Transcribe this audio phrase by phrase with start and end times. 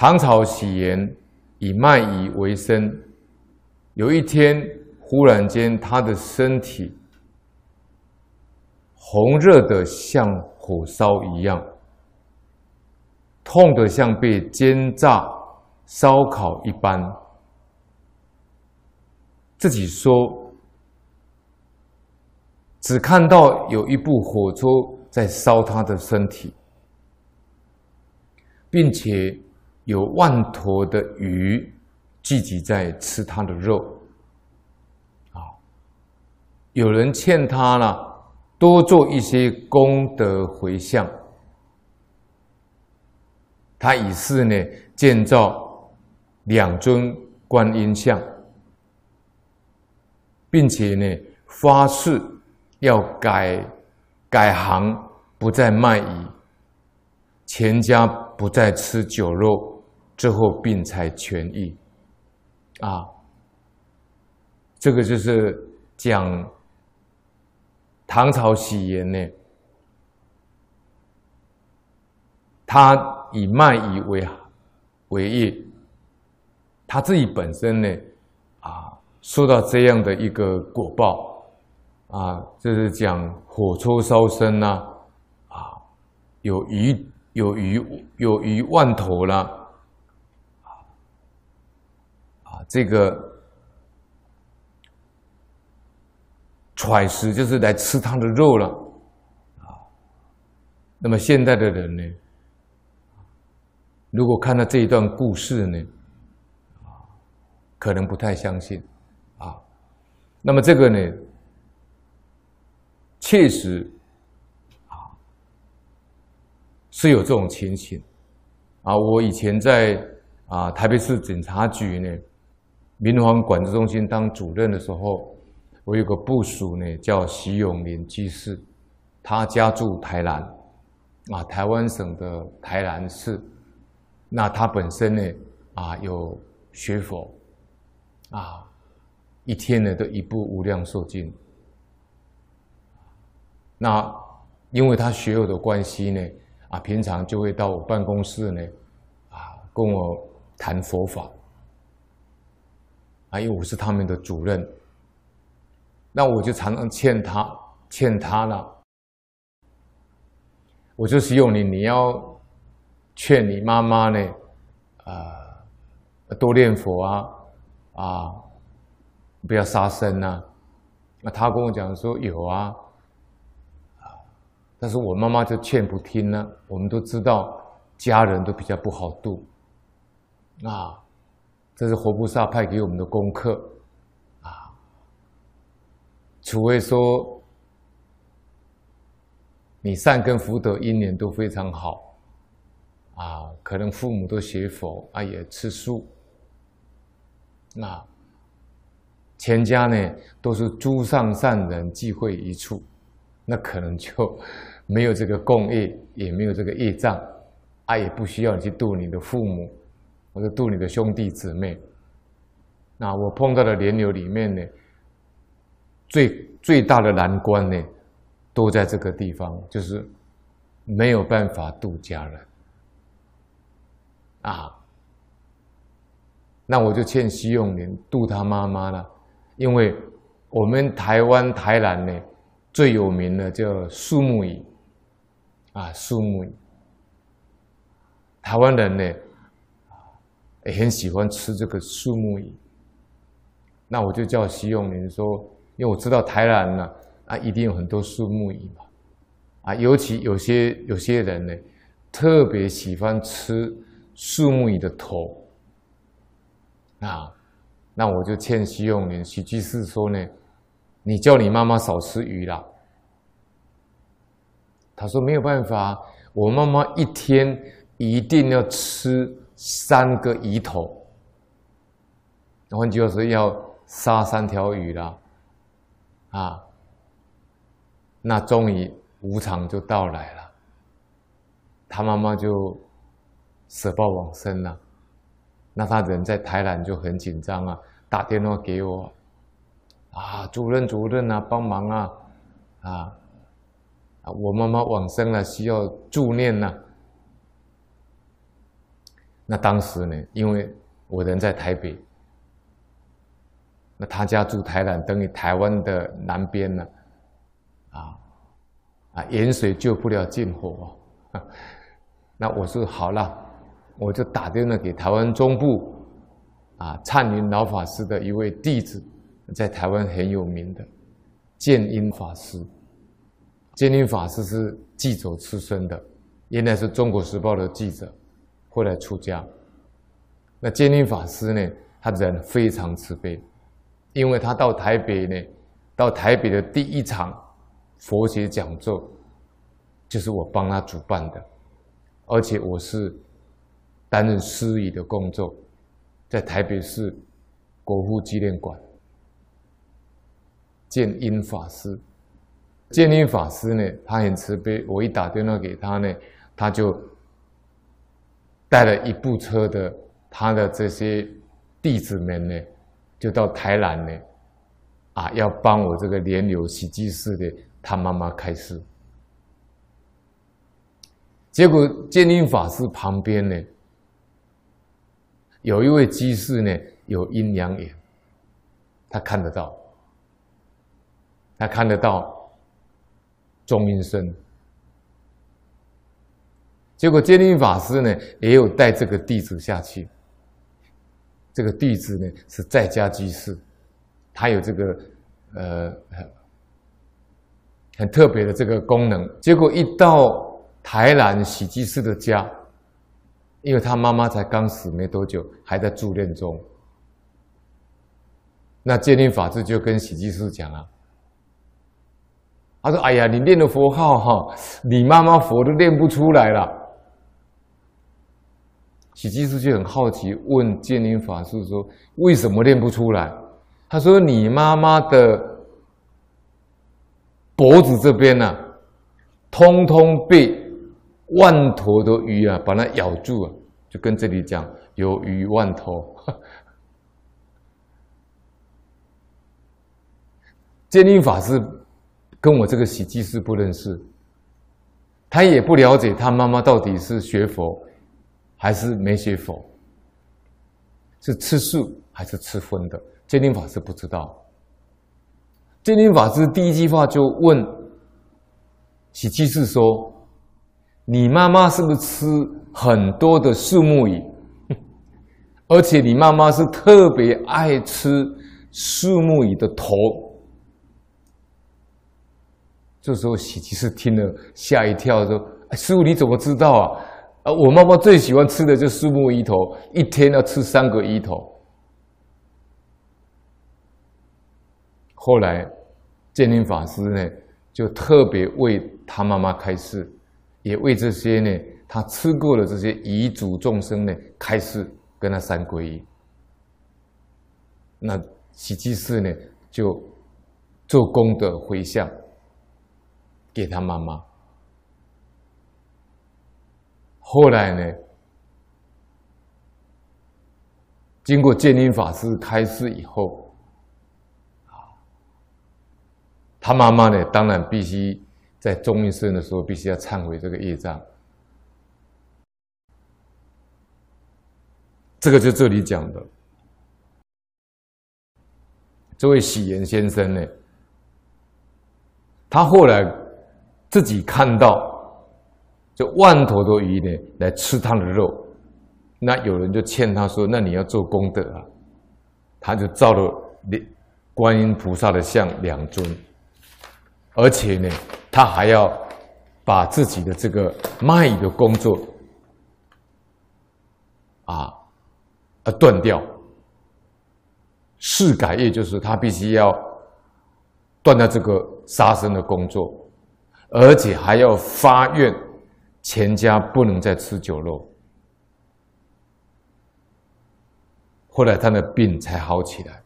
[0.00, 1.14] 唐朝喜言
[1.58, 2.90] 以卖鱼为生，
[3.92, 4.58] 有一天
[4.98, 6.96] 忽然间他的身体
[8.94, 10.26] 红热的像
[10.56, 11.62] 火烧一样，
[13.44, 15.30] 痛得像被煎炸
[15.84, 16.98] 烧烤一般，
[19.58, 20.50] 自己说
[22.80, 24.66] 只看到有一部火车
[25.10, 26.54] 在烧他的身体，
[28.70, 29.38] 并且。
[29.90, 31.74] 有万坨的鱼
[32.22, 33.84] 聚集在吃他的肉，
[35.32, 35.42] 啊，
[36.74, 37.98] 有人劝他了，
[38.56, 41.04] 多做一些功德回向。
[43.80, 45.90] 他于是呢，建造
[46.44, 47.12] 两尊
[47.48, 48.22] 观音像，
[50.50, 52.22] 并且呢，发誓
[52.78, 53.66] 要改
[54.28, 54.96] 改行，
[55.36, 56.26] 不再卖鱼，
[57.44, 59.79] 全家不再吃酒肉。
[60.20, 61.74] 之后病才痊愈，
[62.80, 63.08] 啊，
[64.78, 66.46] 这个就是讲
[68.06, 69.30] 唐朝喜言呢，
[72.66, 72.94] 他
[73.32, 74.28] 以卖鱼为
[75.08, 75.56] 为业，
[76.86, 77.88] 他自己本身呢，
[78.60, 81.46] 啊，受到这样的一个果报，
[82.08, 84.86] 啊，就是讲火车烧身呐，
[85.48, 85.80] 啊，
[86.42, 89.59] 有鱼有鱼有鱼万头了。
[92.70, 93.12] 这个
[96.76, 98.68] 揣食就是来吃他的肉了
[99.58, 99.74] 啊。
[101.00, 102.04] 那么现在的人呢，
[104.10, 105.78] 如果看到这一段故事呢，
[106.84, 107.02] 啊，
[107.76, 108.80] 可能不太相信
[109.38, 109.60] 啊。
[110.40, 111.12] 那么这个呢，
[113.18, 113.90] 确实
[114.86, 115.10] 啊
[116.92, 118.00] 是有这种情形
[118.84, 118.96] 啊。
[118.96, 120.08] 我以前在
[120.46, 122.16] 啊台北市警察局呢。
[123.02, 125.34] 民防管制中心当主任的时候，
[125.84, 128.60] 我有个部属呢，叫徐永林居士，
[129.22, 130.42] 他家住台南，
[131.30, 133.40] 啊，台湾省的台南市。
[134.28, 135.32] 那他本身呢，
[135.72, 136.38] 啊，有
[136.72, 137.32] 学佛，
[138.28, 138.68] 啊，
[139.44, 141.32] 一天呢都一部无量寿经。
[143.78, 144.14] 那
[144.72, 146.28] 因为他学佛的关系呢，
[146.68, 148.62] 啊，平常就会到我办公室呢，
[149.30, 150.22] 啊，跟我
[150.58, 151.26] 谈佛法。
[153.30, 154.68] 啊，因为我是他们的主任，
[156.12, 157.48] 那我就常常劝他，
[157.88, 158.76] 劝他了。
[160.96, 162.40] 我就是用你，你要
[163.14, 164.34] 劝你妈妈呢，
[165.04, 165.14] 啊、
[166.38, 167.28] 多念佛啊，
[167.94, 168.34] 啊，
[169.46, 170.42] 不要杀生呐。
[171.20, 172.74] 那他跟我讲说有啊，
[174.00, 174.10] 啊，
[174.78, 176.50] 但是我妈妈就劝不听呢。
[176.66, 177.60] 我们都知道，
[177.96, 179.46] 家人都比较不好度，
[180.64, 180.98] 啊。
[181.80, 183.58] 这是活菩萨派给我们的功课，
[184.42, 184.70] 啊，
[186.42, 187.42] 除非说
[189.80, 192.14] 你善根福德因缘都非常好，
[193.14, 196.06] 啊，可能父母都学佛啊，也吃素，
[197.74, 198.04] 那
[199.38, 202.82] 全家呢都是诸上善人聚会一处，
[203.46, 204.38] 那可能就
[204.84, 207.18] 没有这个共业，也没有这个业障，
[207.86, 209.74] 啊，也不需要你去度你的父母。
[210.32, 211.76] 或者度你的兄弟姊妹，
[212.96, 214.62] 那我碰到的莲友里面呢，
[216.08, 217.84] 最最大的难关呢，
[218.54, 220.08] 都在这个地方，就是
[220.84, 222.40] 没有办法度家人
[224.42, 224.72] 啊。
[226.64, 229.10] 那我就劝徐永年度他妈妈了，
[229.56, 229.96] 因为
[230.48, 232.22] 我们台湾台南呢，
[232.72, 234.64] 最有名的叫虱目鱼
[235.72, 236.54] 啊，虱目鱼，
[238.40, 239.14] 台湾人呢。
[240.64, 242.52] 也很喜欢吃这个树木鱼，
[243.88, 245.38] 那我就叫徐永林说，
[245.76, 246.90] 因为我知道台南呢，
[247.24, 248.84] 啊，一定有很多树木鱼嘛，
[249.62, 251.56] 啊，尤其有些有些人呢，
[252.12, 253.74] 特别喜欢吃
[254.14, 255.42] 树木鱼的头，
[257.00, 257.32] 啊，
[257.94, 260.28] 那我就劝徐永林、徐居士说呢，
[261.02, 262.62] 你叫你妈妈少吃鱼啦。
[264.94, 265.98] 他说没有办法，
[266.34, 267.58] 我妈妈一天
[267.96, 269.34] 一定要吃。
[269.62, 271.06] 三个鱼头，
[272.70, 273.54] 换句话说，要
[273.84, 275.18] 杀三条鱼了，
[276.30, 276.64] 啊，
[278.22, 278.90] 那终于
[279.20, 280.50] 无常就到来了，
[281.90, 282.74] 他妈妈就
[283.68, 284.78] 舍报往生了，
[285.74, 287.78] 那他人在台南就很紧张啊，
[288.08, 289.12] 打电话给我，
[290.12, 292.12] 啊，主任主任啊，帮忙啊，
[292.80, 292.90] 啊，
[294.22, 296.74] 啊，我妈妈往生了，需要助念呐。
[299.50, 300.72] 那当时呢，因为
[301.08, 301.98] 我人在台北，
[303.96, 306.86] 那他家住台南，等于台湾的南边呢，
[307.90, 308.16] 啊
[309.14, 310.96] 啊，远水救不了近火
[311.32, 311.42] 啊。
[312.38, 313.36] 那我说好了，
[313.98, 315.96] 我就打电话给台湾中部
[316.76, 319.02] 啊灿云老法师的一位弟子，
[319.52, 320.86] 在台湾很有名的
[321.58, 322.64] 建英法师。
[323.74, 326.00] 建英法师是记者出身的，
[326.50, 328.14] 原来是中国时报的记者。
[328.70, 329.44] 后来出家，
[330.60, 331.70] 那建英法师呢？
[332.00, 333.38] 他人非常慈悲，
[334.14, 335.46] 因为他到台北呢，
[335.94, 337.38] 到台北的第一场
[337.98, 339.06] 佛学讲座，
[340.08, 341.44] 就是我帮他主办的，
[342.26, 343.14] 而且我是
[344.08, 345.54] 担任司仪的工作，
[346.28, 347.14] 在台北市
[347.84, 348.80] 国父纪念馆。
[350.88, 351.98] 建英法师，
[352.90, 356.14] 建英法师呢，他很慈悲，我一打电话给他呢，
[356.56, 356.96] 他就。
[358.70, 359.92] 带了一部车的
[360.30, 361.28] 他的这些
[361.82, 362.64] 弟子们呢，
[363.18, 364.20] 就到台南呢，
[365.14, 367.52] 啊，要帮我这个莲友喜济寺的
[367.82, 368.80] 他妈妈开示。
[371.50, 373.60] 结果建宁法师旁边呢，
[375.62, 377.92] 有一位居士呢，有阴阳眼，
[379.08, 379.76] 他看得到，
[381.58, 382.50] 他看得到
[383.66, 384.32] 中阴身。
[387.00, 390.06] 结果建英法师呢，也有带这个弟子下去。
[391.50, 393.56] 这个弟子呢是在家居士，
[394.34, 394.98] 他有这个
[395.54, 395.92] 呃
[397.96, 399.26] 很特别的这个功能。
[399.40, 402.46] 结果一到台南喜济寺的家，
[403.62, 406.62] 因为他妈妈才刚死没多久，还在住院中。
[408.82, 410.86] 那建英法师就跟喜济寺讲啊，
[412.82, 416.76] 他说：“哎呀，你念的佛号哈，你妈妈佛都念不出来了。”
[419.20, 421.86] 喜济师就很好奇，问建英法师说
[422.16, 423.30] ：“为什么练不出来？”
[423.86, 425.38] 他说：“你妈妈的
[427.54, 428.58] 脖子这边呢、啊，
[429.50, 430.58] 通通被
[431.32, 433.52] 万头的鱼啊把它咬住了，
[433.90, 436.16] 就跟这里讲有鱼万头。
[440.88, 441.62] ”建英法师
[442.40, 444.00] 跟我这个喜济师不认识，
[445.28, 447.78] 他也不了解他妈妈到底是学佛。
[448.62, 449.58] 还是没学佛，
[451.22, 453.02] 是吃素还是吃荤的？
[453.26, 454.36] 鉴定法师不知道。
[455.82, 457.66] 鉴定法师第一句话就问
[459.12, 460.12] 喜济士说
[461.06, 462.26] ：“你妈妈是不是吃
[462.74, 464.22] 很多的树木鱼？
[465.68, 468.22] 而且你妈妈是特别爱吃
[468.72, 469.94] 树木鱼的头？”
[473.00, 475.38] 这时候喜济士听了吓一跳，说
[475.70, 477.00] ：“哎，师傅你怎么知道啊？”
[477.52, 479.54] 我妈妈最喜欢吃的就是虱目鱼头，
[479.92, 481.34] 一天要吃三个鱼头。
[485.14, 485.70] 后来，
[486.32, 487.30] 建林法师呢，
[487.72, 490.10] 就特别为他妈妈开示，
[490.62, 496.02] 也为这些呢，他吃过的这些遗族众生呢开示，跟他三皈依。
[497.98, 498.18] 那
[498.52, 499.30] 喜济寺呢，
[499.70, 500.02] 就
[500.88, 502.10] 做功德回向
[503.52, 504.29] 给他妈妈。
[507.32, 507.96] 后来呢，
[511.22, 513.54] 经过建英法师开示以后，
[514.66, 514.74] 啊，
[516.58, 518.20] 他妈妈呢，当然必须
[518.58, 521.00] 在中阴身的时候，必须要忏悔这个业障。
[525.20, 526.26] 这个就这里讲的，
[529.16, 530.44] 这位喜延先生呢，
[532.48, 533.08] 他后来
[533.88, 534.89] 自己看到。
[535.94, 538.46] 就万头的鱼呢，来吃他的肉，
[539.18, 541.60] 那有人就劝他说：“那你要做功德啊！”
[542.58, 543.30] 他就造了
[544.32, 546.16] 观音菩萨的像两尊，
[547.34, 547.90] 而且呢，
[548.30, 548.90] 他还要
[549.62, 551.98] 把自己的这个卖鱼的工作
[554.46, 554.72] 啊
[555.64, 556.22] 啊断掉，
[557.98, 559.70] 誓改业就是他必须要
[561.02, 562.90] 断掉这个杀生的工作，
[563.68, 565.34] 而且还要发愿。
[566.02, 567.88] 全家不能再吃酒肉，
[571.28, 573.02] 后来他的病才好起来。